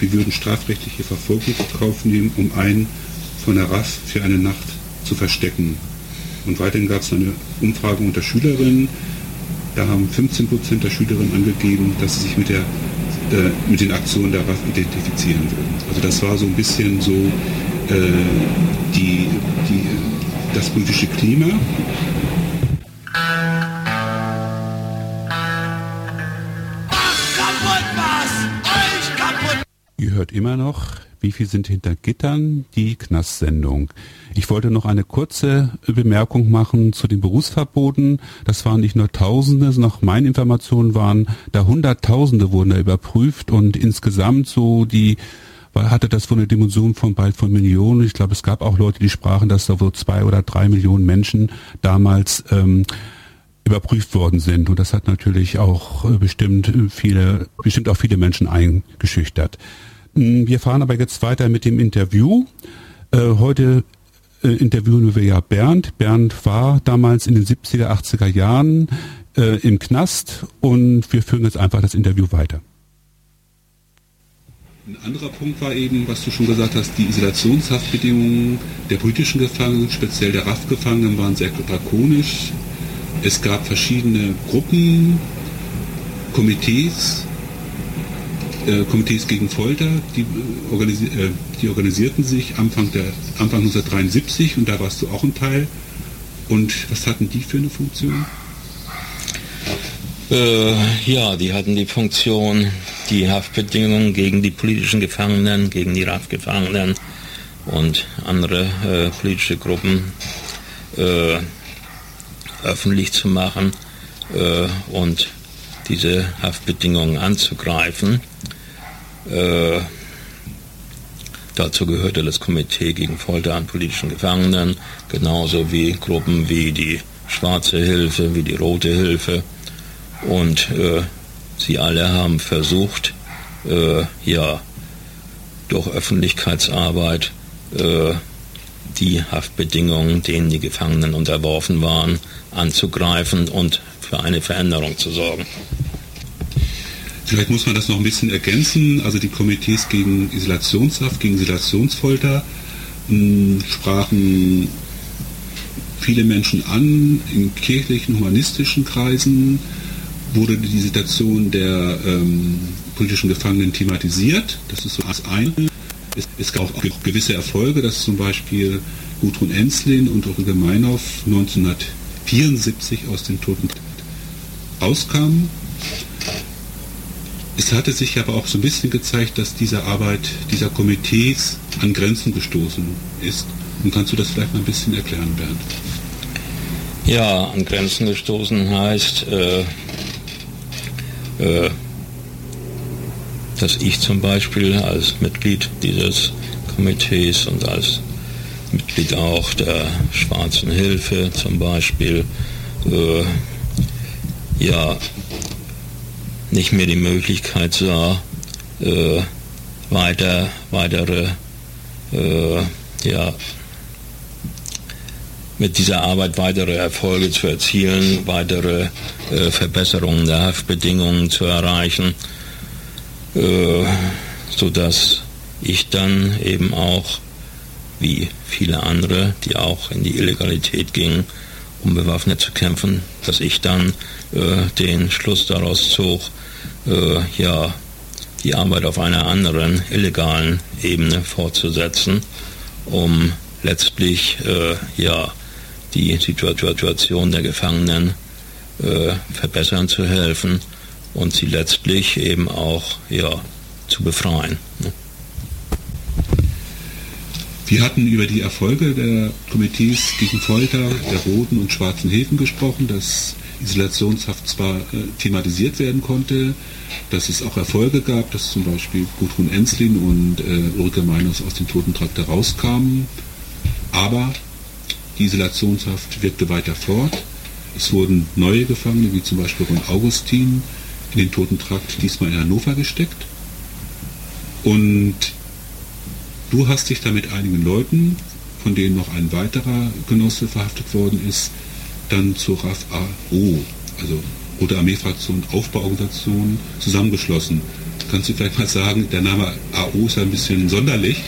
[0.00, 2.86] wir würden strafrechtliche Verfolgung in Kauf nehmen, um einen
[3.44, 4.56] von der RAF für eine Nacht
[5.04, 5.76] zu verstecken.
[6.46, 8.88] Und weiterhin gab es eine Umfrage unter Schülerinnen.
[9.74, 13.92] Da haben 15 Prozent der Schülerinnen angegeben, dass sie sich mit, der, äh, mit den
[13.92, 15.74] Aktionen der RAF identifizieren würden.
[15.88, 18.12] Also das war so ein bisschen so äh,
[18.94, 19.28] die,
[19.68, 19.82] die,
[20.54, 21.46] das politische Klima.
[29.98, 33.90] Hört immer noch wie viel sind hinter Gittern, die Knastsendung.
[34.34, 38.20] Ich wollte noch eine kurze Bemerkung machen zu den Berufsverboten.
[38.44, 43.76] Das waren nicht nur Tausende, nach meinen Informationen waren da Hunderttausende wurden da überprüft und
[43.76, 45.16] insgesamt so die
[45.74, 48.02] hatte das wohl eine Dimension von bald von Millionen.
[48.02, 51.06] Ich glaube, es gab auch Leute, die sprachen, dass da wohl zwei oder drei Millionen
[51.06, 52.84] Menschen damals ähm,
[53.64, 54.68] überprüft worden sind.
[54.70, 59.58] Und das hat natürlich auch äh, bestimmt viele, bestimmt auch viele Menschen eingeschüchtert.
[60.18, 62.44] Hm, wir fahren aber jetzt weiter mit dem Interview.
[63.12, 63.84] Äh, heute
[64.42, 65.96] äh, interviewen wir ja Bernd.
[65.96, 68.88] Bernd war damals in den 70er, 80er Jahren
[69.62, 72.60] im Knast und wir führen jetzt einfach das Interview weiter.
[74.88, 78.58] Ein anderer Punkt war eben, was du schon gesagt hast, die Isolationshaftbedingungen
[78.90, 82.50] der politischen Gefangenen, speziell der RAF-Gefangenen, waren sehr drakonisch.
[83.22, 85.20] Es gab verschiedene Gruppen,
[86.32, 87.24] Komitees,
[88.68, 93.04] äh, Komitees gegen Folter, die, äh, organisi äh, die, organisierten sich Anfang, der,
[93.38, 95.66] Anfang 1973 und da warst du auch ein Teil.
[96.48, 98.24] Und was hatten die für eine Funktion?
[100.30, 100.74] Äh,
[101.06, 102.70] ja, die hatten die Funktion,
[103.10, 106.94] die Haftbedingungen gegen die politischen Gefangenen, gegen die RAF-Gefangenen
[107.66, 110.12] und andere äh, politische Gruppen
[112.64, 113.70] öffentlich zu machen
[114.90, 115.28] und
[115.88, 118.20] diese Haftbedingungen anzugreifen.
[119.30, 119.80] Äh,
[121.54, 124.76] dazu gehörte das Komitee gegen Folter an politischen Gefangenen,
[125.08, 129.42] genauso wie Gruppen wie die Schwarze Hilfe, wie die Rote Hilfe.
[130.28, 131.02] Und äh,
[131.56, 133.14] sie alle haben versucht,
[133.68, 134.60] äh, ja,
[135.68, 137.30] durch Öffentlichkeitsarbeit
[137.76, 138.14] äh,
[138.98, 142.18] die Haftbedingungen, denen die Gefangenen unterworfen waren,
[142.50, 145.46] anzugreifen und für eine Veränderung zu sorgen.
[147.28, 149.02] Vielleicht muss man das noch ein bisschen ergänzen.
[149.02, 152.42] Also die Komitees gegen Isolationshaft, gegen Isolationsfolter
[153.08, 154.68] mh, hm, sprachen
[156.00, 159.58] viele Menschen an, in kirchlichen, humanistischen Kreisen
[160.32, 162.60] wurde die Situation der ähm,
[162.96, 164.58] politischen Gefangenen thematisiert.
[164.68, 165.52] Das ist so das eine.
[166.16, 168.80] Es, es gab auch gewisse Erfolge, dass zum Beispiel
[169.20, 173.68] Gudrun Enslin und Ulrike Meinhoff 1974 aus dem Toten
[174.80, 175.50] rauskamen.
[177.58, 180.20] Es hatte sich aber auch so ein bisschen gezeigt, dass diese Arbeit
[180.52, 182.86] dieser Komitees an Grenzen gestoßen
[183.20, 183.46] ist.
[183.82, 185.58] Und kannst du das vielleicht mal ein bisschen erklären, Bernd?
[187.04, 189.60] Ja, an Grenzen gestoßen heißt, äh,
[191.40, 191.70] äh,
[193.58, 196.32] dass ich zum Beispiel als Mitglied dieses
[196.76, 197.98] Komitees und als
[198.70, 202.24] Mitglied auch der Schwarzen Hilfe zum Beispiel,
[202.86, 203.24] äh,
[204.64, 204.96] ja,
[206.50, 208.20] nicht mehr die Möglichkeit sah,
[208.80, 209.20] äh,
[209.90, 211.28] weiter, weitere,
[212.12, 212.62] äh,
[213.04, 213.34] ja,
[215.58, 218.88] mit dieser Arbeit weitere Erfolge zu erzielen, weitere
[219.30, 222.14] äh, Verbesserungen der Haftbedingungen zu erreichen.
[223.34, 223.84] Äh,
[224.56, 225.22] sodass
[225.60, 227.18] ich dann eben auch,
[228.00, 231.24] wie viele andere, die auch in die Illegalität gingen,
[231.84, 233.92] um bewaffnet zu kämpfen, dass ich dann
[234.32, 236.20] äh, den Schluss daraus zog,
[236.86, 237.74] äh, ja,
[238.44, 242.22] die Arbeit auf einer anderen illegalen Ebene fortzusetzen,
[242.86, 245.32] um letztlich äh, ja,
[245.94, 248.14] die Situation der Gefangenen
[248.82, 250.60] äh, verbessern zu helfen
[251.14, 253.40] und sie letztlich eben auch ja,
[253.88, 254.58] zu befreien.
[254.78, 254.92] Ne?
[257.68, 262.86] Wir hatten über die Erfolge der Komitees gegen Folter, der Roten und Schwarzen Hilfen gesprochen,
[262.86, 266.54] dass Isolationshaft zwar äh, thematisiert werden konnte,
[267.10, 271.54] dass es auch Erfolge gab, dass zum Beispiel Gudrun Enslin und äh, Ulrike Meiners aus
[271.54, 273.06] dem Totentrakt herauskamen,
[273.92, 274.32] aber
[275.18, 277.22] die Isolationshaft wirkte weiter fort.
[277.76, 280.62] Es wurden neue Gefangene, wie zum Beispiel Ron Augustin,
[281.12, 283.26] in den Toten Trakt diesmal in Hannover gesteckt.
[284.64, 285.14] Und
[286.50, 288.16] du hast dich da mit einigen Leuten,
[288.62, 291.50] von denen noch ein weiterer Genosse verhaftet worden ist,
[292.08, 293.58] dann zur RAF AO,
[294.00, 294.22] also
[294.60, 297.60] Rote Armee-Fraktion, Aufbauorganisation, zusammengeschlossen.
[298.10, 301.18] Kannst du vielleicht mal sagen, der Name AO ist ein bisschen sonderlich,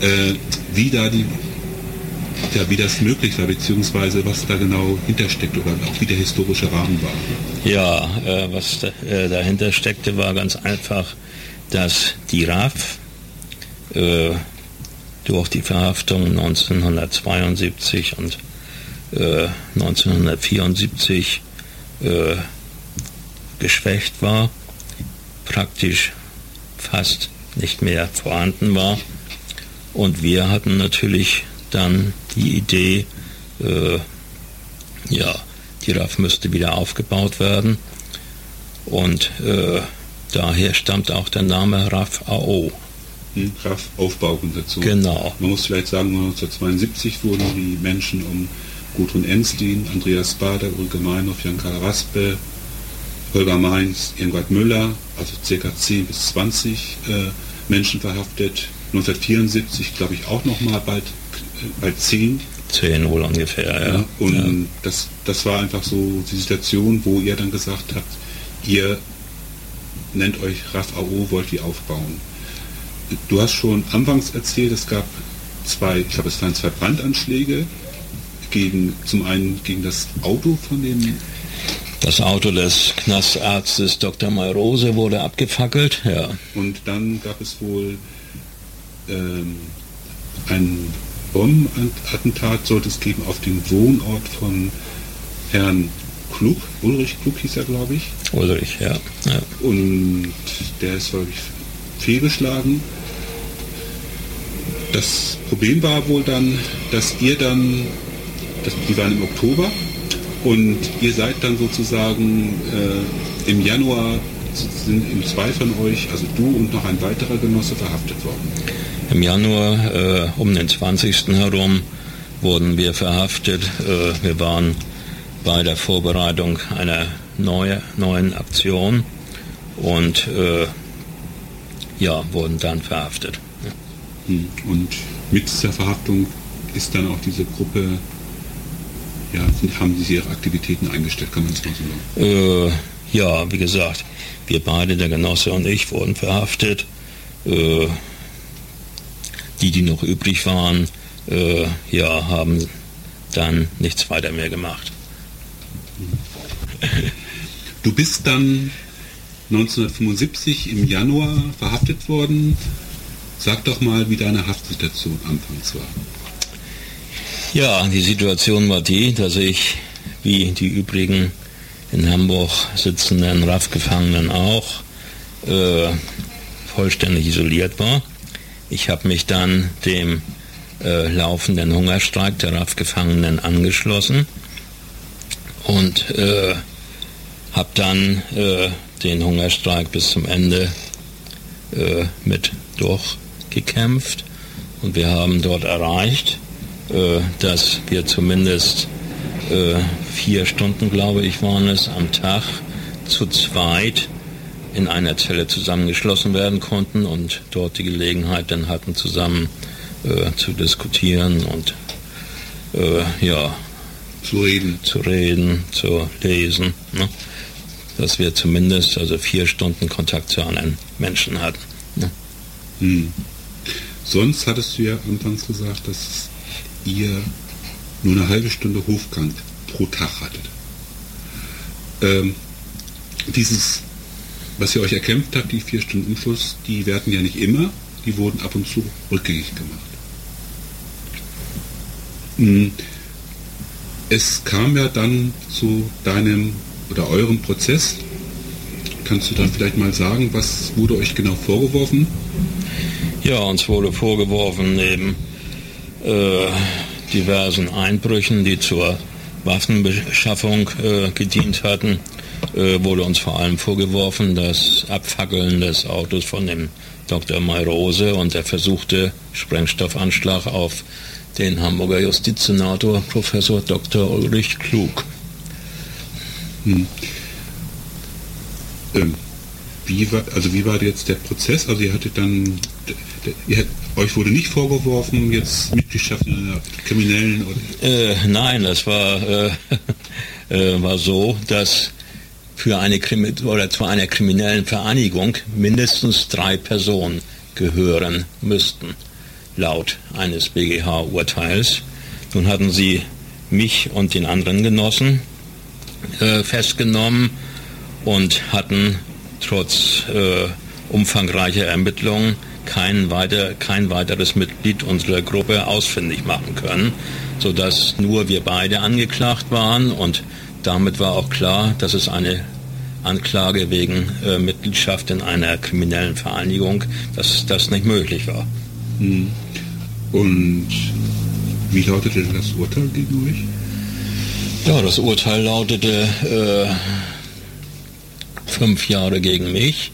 [0.00, 0.34] äh,
[0.74, 1.24] wie da die
[2.54, 6.70] ja, wie das möglich war, beziehungsweise was da genau hintersteckt oder auch wie der historische
[6.70, 7.70] Rahmen war.
[7.70, 11.14] Ja, äh, was da, äh, dahinter steckte, war ganz einfach,
[11.70, 12.98] dass die RAF
[13.96, 14.34] äh,
[15.24, 18.38] durch die Verhaftung 1972 und
[19.12, 21.40] 1974
[22.02, 22.36] äh, äh,
[23.58, 24.50] geschwächt war,
[25.44, 26.12] praktisch
[26.76, 28.98] fast nicht mehr vorhanden war
[29.94, 33.06] Und wir hatten natürlich dann die Idee,
[33.60, 33.98] äh,
[35.08, 35.34] ja,
[35.86, 37.78] die RAF müsste wieder aufgebaut werden.
[38.84, 39.80] Und äh,
[40.32, 42.70] daher stammt auch der Name RAF AO.
[43.36, 44.82] Hm, RAF Aufbauorganisation.
[44.82, 45.34] Genau.
[45.38, 48.48] Man muss vielleicht sagen, 1972 wurden die Menschen um
[48.96, 52.38] Gudrun Enslin, Andreas Bader, Ulrike Meinhoff, Jan Karl Raspe,
[53.34, 55.74] Holger Mainz, Irmgard Müller, also ca.
[55.74, 57.12] 10 bis 20 äh,
[57.68, 58.68] Menschen verhaftet.
[58.94, 61.04] 1974 glaube ich auch noch mal bald,
[61.82, 62.40] bald 10.
[62.70, 63.94] 10 wohl ungefähr, ja.
[63.96, 64.68] ja und ja.
[64.82, 68.16] Das, das war einfach so die Situation, wo ihr dann gesagt habt,
[68.66, 68.98] ihr
[70.14, 72.18] nennt euch RAF AO, wollt die aufbauen.
[73.28, 75.04] Du hast schon anfangs erzählt, es gab
[75.64, 77.66] zwei, ich glaube es waren zwei Brandanschläge
[78.50, 81.16] gegen, zum einen gegen das Auto von dem
[82.00, 84.30] das Auto des Knastarztes Dr.
[84.30, 86.28] Mayrose wurde abgefackelt, ja.
[86.54, 87.96] Und dann gab es wohl
[89.08, 89.56] ähm,
[90.48, 90.92] ein
[91.32, 94.70] Bombenattentat, sollte es geben, auf den Wohnort von
[95.52, 95.88] Herrn
[96.36, 98.02] Klug, Ulrich Klug hieß er, glaube ich.
[98.32, 98.94] Ulrich, ja.
[99.24, 99.40] ja.
[99.60, 100.32] Und
[100.80, 101.38] der ist, glaube ich,
[101.98, 102.80] fehlgeschlagen.
[104.92, 106.58] Das Problem war wohl dann,
[106.90, 107.86] dass ihr dann,
[108.64, 109.70] das, die waren im Oktober,
[110.44, 114.18] und ihr seid dann sozusagen äh, im Januar
[114.54, 118.52] sind im zwei von euch, also du und noch ein weiterer Genosse, verhaftet worden.
[119.10, 121.28] Im Januar äh, um den 20.
[121.28, 121.82] herum
[122.40, 123.62] wurden wir verhaftet.
[123.80, 124.74] Äh, wir waren
[125.44, 127.06] bei der Vorbereitung einer
[127.38, 129.04] neue, neuen Aktion
[129.76, 130.66] und äh,
[131.98, 133.38] ja, wurden dann verhaftet.
[134.26, 134.48] Hm.
[134.68, 134.88] Und
[135.30, 136.26] mit dieser Verhaftung
[136.74, 137.98] ist dann auch diese Gruppe
[139.32, 139.42] ja,
[139.80, 142.72] haben Sie Ihre Aktivitäten eingestellt, kann man das mal so sagen?
[143.12, 144.04] Äh, ja, wie gesagt,
[144.46, 146.86] wir beide, der Genosse und ich, wurden verhaftet.
[147.44, 147.88] Äh,
[149.60, 150.88] die, die noch übrig waren,
[151.28, 152.68] äh, ja, haben
[153.32, 154.92] dann nichts weiter mehr gemacht.
[157.82, 158.70] Du bist dann
[159.50, 162.56] 1975 im Januar verhaftet worden.
[163.38, 165.86] Sag doch mal, wie deine Haftsituation anfangs war.
[167.52, 169.76] Ja, die Situation war die, dass ich,
[170.22, 171.32] wie die übrigen
[171.92, 174.82] in Hamburg sitzenden RAF-Gefangenen auch,
[175.46, 175.88] äh,
[176.74, 178.02] vollständig isoliert war.
[178.68, 180.22] Ich habe mich dann dem
[180.82, 184.26] äh, laufenden Hungerstreik der RAF-Gefangenen angeschlossen
[185.64, 186.54] und äh,
[187.56, 188.68] habe dann äh,
[189.02, 190.70] den Hungerstreik bis zum Ende
[191.74, 194.24] äh, mit durchgekämpft
[194.82, 196.38] und wir haben dort erreicht,
[196.90, 198.88] äh, dass wir zumindest
[199.50, 199.76] äh,
[200.12, 202.42] vier Stunden, glaube ich, waren es, am Tag
[203.08, 204.08] zu zweit
[204.74, 209.48] in einer Zelle zusammengeschlossen werden konnten und dort die Gelegenheit dann hatten, zusammen
[210.04, 211.72] äh, zu diskutieren und
[212.74, 213.56] äh, ja,
[214.22, 217.08] zu reden, zu reden, zu lesen, ne?
[217.98, 221.58] Dass wir zumindest also vier Stunden Kontakt zu anderen Menschen hatten.
[221.96, 222.10] Ne?
[222.80, 223.12] Hm.
[224.04, 226.28] Sonst hattest du ja anfangs gesagt, dass
[226.84, 227.20] ihr
[228.02, 229.34] nur eine halbe Stunde Hofgang
[229.66, 230.42] pro Tag hattet.
[232.02, 232.34] Ähm,
[233.34, 233.80] dieses,
[234.58, 237.70] was ihr euch erkämpft habt, die vier Stunden Umschluss, die werden ja nicht immer,
[238.04, 239.80] die wurden ab und zu rückgängig gemacht.
[242.36, 242.70] Hm,
[244.08, 246.52] es kam ja dann zu deinem
[246.90, 247.96] oder eurem Prozess.
[249.04, 252.06] Kannst du da vielleicht mal sagen, was wurde euch genau vorgeworfen?
[253.22, 255.16] Ja, uns wurde vorgeworfen, eben
[256.04, 256.46] äh,
[257.12, 258.98] diversen Einbrüchen, die zur
[259.44, 262.00] Waffenbeschaffung äh, gedient hatten,
[262.54, 266.68] äh, wurde uns vor allem vorgeworfen, das Abfackeln des Autos von dem
[267.06, 267.40] Dr.
[267.40, 270.84] Mayrose und der versuchte Sprengstoffanschlag auf
[271.38, 274.10] den Hamburger Justizsenator Professor Dr.
[274.10, 275.04] Ulrich Klug.
[276.66, 276.86] Hm.
[278.94, 279.14] Ähm,
[279.86, 281.68] wie war, also wie war jetzt der Prozess?
[281.68, 282.58] Also ihr hattet dann,
[283.46, 287.46] ihr, euch wurde nicht vorgeworfen, jetzt Mitgliedschaft in einer kriminellen?
[287.80, 289.50] Äh, nein, das war, äh,
[290.48, 291.92] äh, war so, dass
[292.56, 292.98] für eine
[293.44, 297.22] oder zu einer kriminellen Vereinigung mindestens drei Personen
[297.54, 298.96] gehören müssten,
[299.56, 301.82] laut eines BGH-Urteils.
[302.34, 303.02] Nun hatten sie
[303.50, 305.20] mich und den anderen Genossen
[306.20, 307.30] äh, festgenommen
[308.04, 308.98] und hatten
[309.40, 310.48] trotz äh,
[310.90, 316.92] umfangreicher Ermittlungen kein, weiter, kein weiteres Mitglied unserer Gruppe ausfindig machen können,
[317.38, 320.22] sodass nur wir beide angeklagt waren und
[320.62, 322.44] damit war auch klar, dass es eine
[323.04, 326.82] Anklage wegen äh, Mitgliedschaft in einer kriminellen Vereinigung,
[327.14, 328.46] dass das nicht möglich war.
[328.98, 329.30] Hm.
[330.12, 330.68] Und
[331.70, 333.44] wie lautete das Urteil gegen euch?
[334.66, 336.74] Ja, das Urteil lautete äh,
[338.50, 339.92] fünf Jahre gegen mich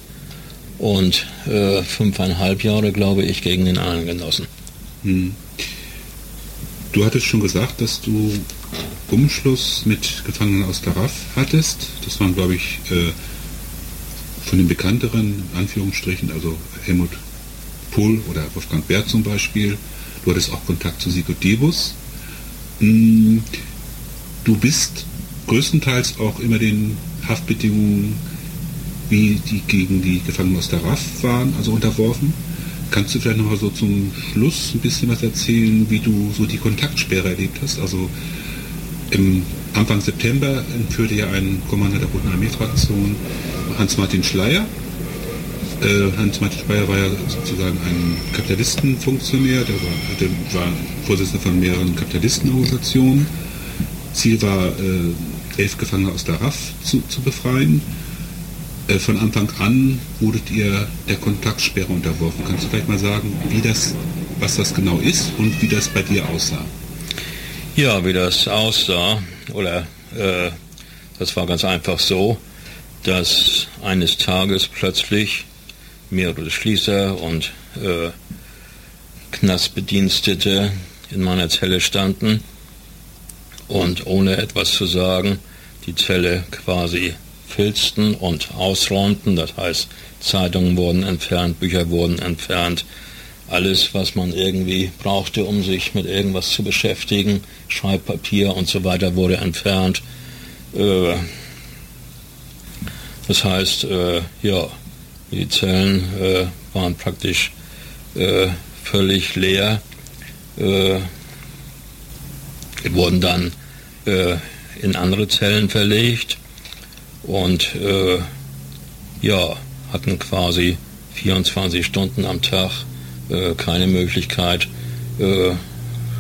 [0.78, 4.46] und äh, fünfeinhalb Jahre, glaube ich, gegen den anderen Genossen.
[5.02, 5.34] Hm.
[6.92, 8.32] Du hattest schon gesagt, dass du
[9.10, 10.94] Umschluss mit Gefangenen aus der
[11.36, 11.88] hattest.
[12.06, 13.12] Das waren, glaube ich, äh,
[14.46, 16.56] von den bekannteren, Anführungsstrichen, also
[16.86, 17.10] Helmut
[17.90, 19.76] Pohl oder Wolfgang Bär zum Beispiel.
[20.24, 21.92] Du hattest auch Kontakt zu Sigurd Debus.
[22.78, 23.44] Hm,
[24.44, 25.04] du bist
[25.46, 26.96] größtenteils auch immer den
[27.28, 28.14] Haftbedingungen,
[29.08, 32.32] wie die gegen die Gefangenen aus der RAF waren, also unterworfen.
[32.90, 36.46] Kannst du vielleicht noch mal so zum Schluss ein bisschen was erzählen, wie du so
[36.46, 37.80] die Kontaktsperre erlebt hast?
[37.80, 38.08] Also
[39.10, 39.42] im
[39.74, 43.16] Anfang September entführte ja ein Kommandeur der Roten Armeefraktion
[43.78, 44.66] Hans-Martin Schleier.
[45.80, 50.68] Äh, Hans-Martin Schleier war ja sozusagen ein Kapitalistenfunktionär, der war, der war
[51.06, 53.26] Vorsitzender von mehreren Kapitalistenorganisationen.
[54.12, 57.80] Ziel war, äh, elf Gefangene aus der RAF zu, zu befreien.
[58.88, 62.44] Äh, von Anfang an wurdet ihr der Kontaktsperre unterworfen.
[62.46, 63.94] Kannst du vielleicht mal sagen, wie das,
[64.40, 66.64] was das genau ist und wie das bei dir aussah?
[67.76, 69.86] Ja, wie das aussah, oder
[70.16, 70.50] äh,
[71.18, 72.36] das war ganz einfach so,
[73.04, 75.44] dass eines Tages plötzlich
[76.10, 77.52] mehrere Schließer und
[77.82, 78.10] äh,
[79.30, 80.70] Knastbedienstete
[81.10, 82.40] in meiner Zelle standen
[83.72, 85.38] und ohne etwas zu sagen
[85.86, 87.14] die Zelle quasi
[87.48, 89.34] filzten und ausräumten.
[89.34, 89.88] Das heißt,
[90.20, 92.84] Zeitungen wurden entfernt, Bücher wurden entfernt.
[93.48, 99.16] Alles, was man irgendwie brauchte, um sich mit irgendwas zu beschäftigen, Schreibpapier und so weiter,
[99.16, 100.02] wurde entfernt.
[100.74, 101.14] Äh,
[103.28, 104.68] das heißt, äh, ja,
[105.30, 107.52] die Zellen äh, waren praktisch
[108.84, 109.80] völlig leer.
[112.90, 113.52] wurden dann
[114.04, 116.38] in andere Zellen verlegt
[117.22, 118.18] und äh,
[119.20, 119.56] ja,
[119.92, 120.76] hatten quasi
[121.14, 122.70] 24 Stunden am Tag
[123.28, 124.68] äh, keine Möglichkeit,
[125.18, 125.50] äh,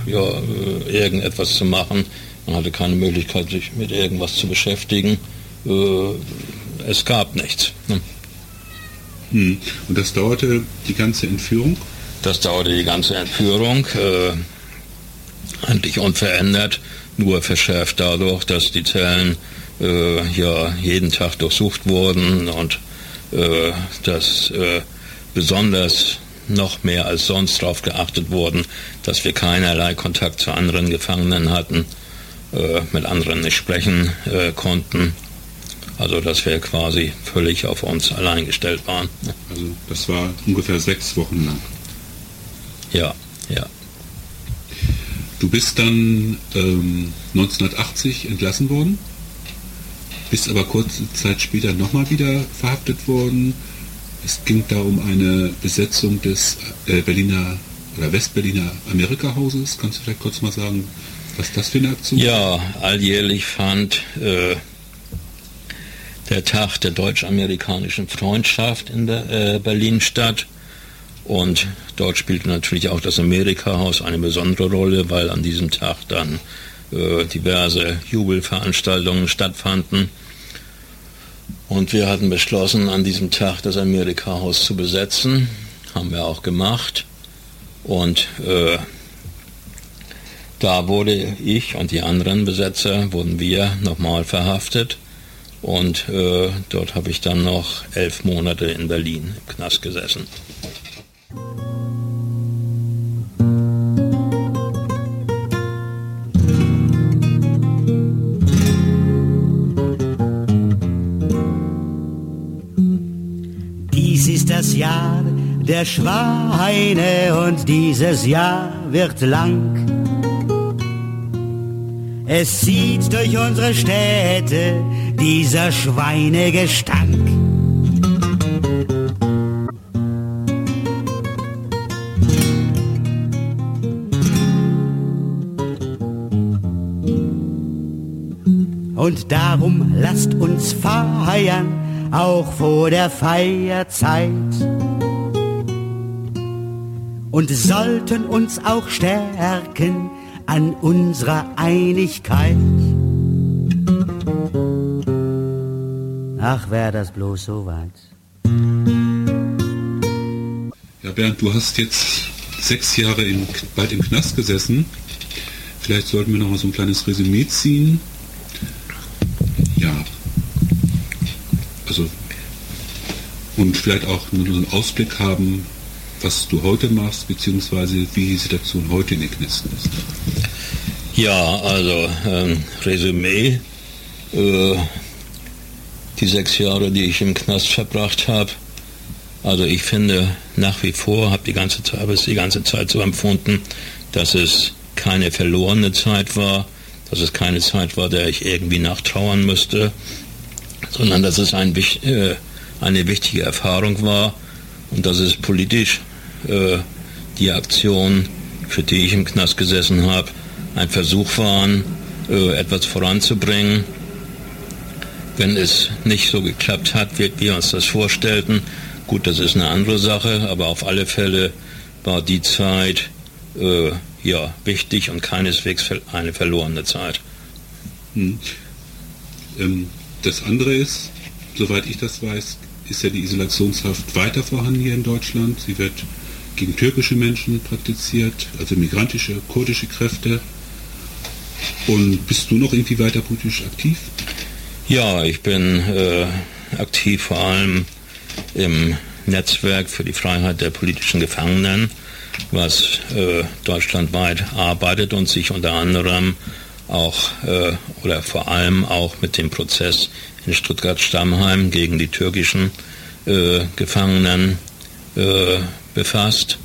[0.06, 2.04] ja, äh, irgendetwas zu machen.
[2.46, 5.18] Man hatte keine Möglichkeit, sich mit irgendwas zu beschäftigen.
[5.64, 7.72] Äh, es gab nichts.
[7.88, 8.00] Ne?
[9.32, 9.58] Hm.
[9.88, 11.76] Und das dauerte die ganze Entführung?
[12.22, 14.32] Das dauerte die ganze Entführung, äh,
[15.66, 16.80] eigentlich unverändert,
[17.16, 19.36] nur verschärft dadurch, dass die Zellen
[19.80, 22.78] äh, ja jeden Tag durchsucht wurden und
[23.32, 24.82] äh, dass äh,
[25.34, 28.64] besonders noch mehr als sonst darauf geachtet wurden,
[29.04, 31.84] dass wir keinerlei Kontakt zu anderen Gefangenen hatten,
[32.52, 35.14] äh, mit anderen nicht sprechen äh, konnten.
[35.98, 39.08] Also dass wir quasi völlig auf uns allein gestellt waren.
[39.50, 41.58] Also das war ungefähr sechs Wochen lang.
[42.92, 43.14] Ja,
[43.48, 43.66] ja.
[45.42, 48.96] Du bist dann ähm, 1980 entlassen worden?
[50.30, 53.52] bist aber kurze Zeit später nochmal wieder verhaftet worden.
[54.24, 57.58] Es ging da um eine Besetzung des äh, Berliner
[57.98, 59.78] oder Westberliner Amerika-Hauses.
[59.78, 60.88] Kannst du vielleicht kurz mal sagen,
[61.36, 62.24] was das für eine Aktion ist?
[62.24, 64.54] Ja, alljährlich fand äh,
[66.30, 70.46] der Tag der deutsch-amerikanischen Freundschaft in der, äh, Berlin statt.
[71.24, 76.40] Und dort spielte natürlich auch das Amerika-Haus eine besondere Rolle, weil an diesem Tag dann
[76.90, 80.10] äh, diverse Jubelveranstaltungen stattfanden.
[81.68, 85.48] Und wir hatten beschlossen, an diesem Tag das Amerika-Haus zu besetzen.
[85.94, 87.06] Haben wir auch gemacht.
[87.84, 88.78] Und äh,
[90.58, 94.98] da wurde ich und die anderen Besetzer, wurden wir nochmal verhaftet.
[95.62, 100.26] Und äh, dort habe ich dann noch elf Monate in Berlin im Knast gesessen.
[114.62, 115.24] Das Jahr
[115.60, 119.74] der Schweine und dieses Jahr wird lang.
[122.26, 124.84] Es zieht durch unsere Städte
[125.18, 127.41] dieser Schweinegestank.
[139.02, 144.30] Und darum lasst uns feiern auch vor der Feierzeit.
[147.32, 150.08] Und sollten uns auch stärken
[150.46, 152.56] an unserer Einigkeit.
[156.40, 157.90] Ach, wär das bloß so weit.
[161.02, 162.30] Ja, Bernd, du hast jetzt
[162.60, 164.84] sechs Jahre in, bald im Knast gesessen.
[165.80, 167.98] Vielleicht sollten wir noch mal so ein kleines Resümee ziehen.
[169.82, 169.92] Ja.
[171.88, 172.08] Also
[173.56, 175.66] und vielleicht auch nur so einen Ausblick haben,
[176.22, 179.88] was du heute machst, beziehungsweise wie die Situation heute in den Knisten ist.
[181.16, 183.60] Ja, also ähm, Resümee.
[184.32, 184.76] Äh,
[186.22, 188.50] die sechs Jahre, die ich im Knast verbracht habe.
[189.42, 192.90] Also ich finde nach wie vor, habe die ganze Zeit, habe es die ganze Zeit
[192.90, 193.60] so empfunden,
[194.12, 196.68] dass es keine verlorene Zeit war,
[197.10, 199.90] dass es keine Zeit war, der ich irgendwie nachtrauern müsste,
[200.90, 202.36] sondern dass es ein, äh,
[202.82, 204.34] eine wichtige Erfahrung war
[204.90, 206.00] und dass es politisch
[206.48, 206.78] äh,
[207.38, 208.28] die Aktion,
[208.68, 210.28] für die ich im Knast gesessen habe,
[210.74, 211.84] ein Versuch waren,
[212.28, 213.84] äh, etwas voranzubringen.
[215.36, 218.62] Wenn es nicht so geklappt hat, wie wir uns das vorstellten,
[219.06, 221.52] gut, das ist eine andere Sache, aber auf alle Fälle
[222.04, 223.10] war die Zeit
[223.58, 227.20] äh, ja wichtig und keineswegs eine verlorene Zeit.
[228.14, 228.38] Hm.
[229.58, 229.88] Ähm,
[230.22, 231.10] das andere ist,
[231.56, 232.58] soweit ich das weiß,
[232.92, 235.58] ist ja die Isolationshaft weiter vorhanden hier in Deutschland.
[235.58, 236.04] Sie wird
[236.56, 240.40] gegen türkische Menschen praktiziert, also migrantische, kurdische Kräfte.
[241.86, 243.96] Und bist du noch irgendwie weiter politisch aktiv?
[244.88, 246.26] Ja, ich bin äh,
[246.78, 247.86] aktiv vor allem
[248.54, 251.90] im Netzwerk für die Freiheit der politischen Gefangenen,
[252.50, 256.36] was äh, deutschlandweit arbeitet und sich unter anderem
[256.92, 257.72] auch äh,
[258.02, 260.10] oder vor allem auch mit dem Prozess
[260.46, 262.70] in Stuttgart-Stammheim gegen die türkischen
[263.26, 264.58] äh, Gefangenen
[265.16, 265.58] äh,
[265.94, 266.58] befasst.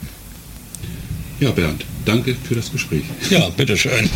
[1.40, 3.04] Ja, Bernd, danke für das Gespräch.
[3.30, 4.10] Ja, bitteschön.